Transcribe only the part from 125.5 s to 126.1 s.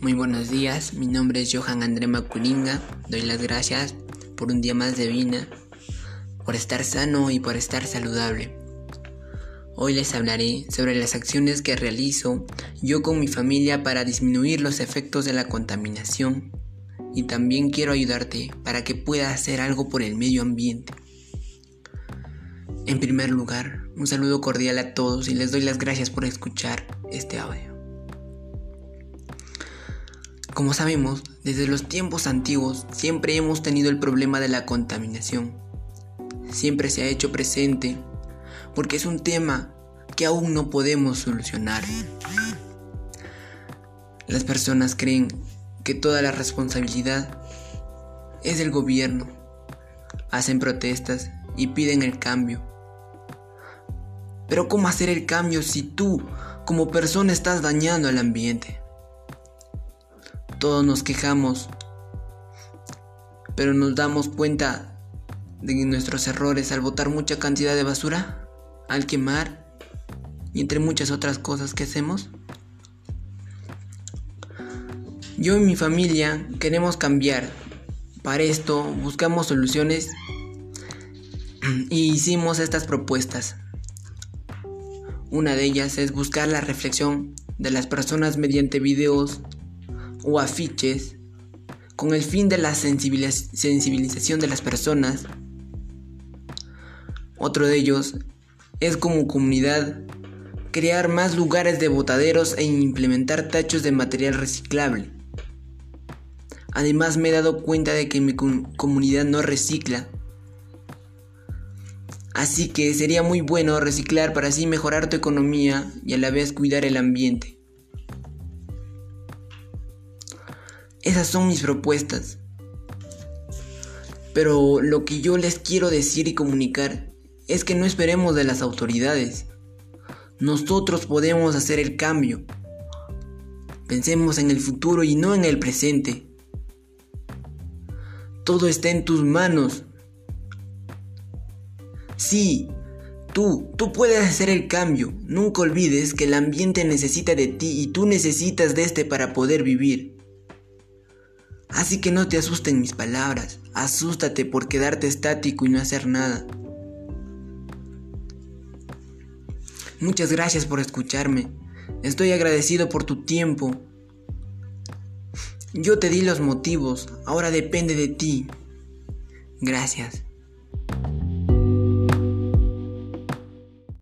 quiero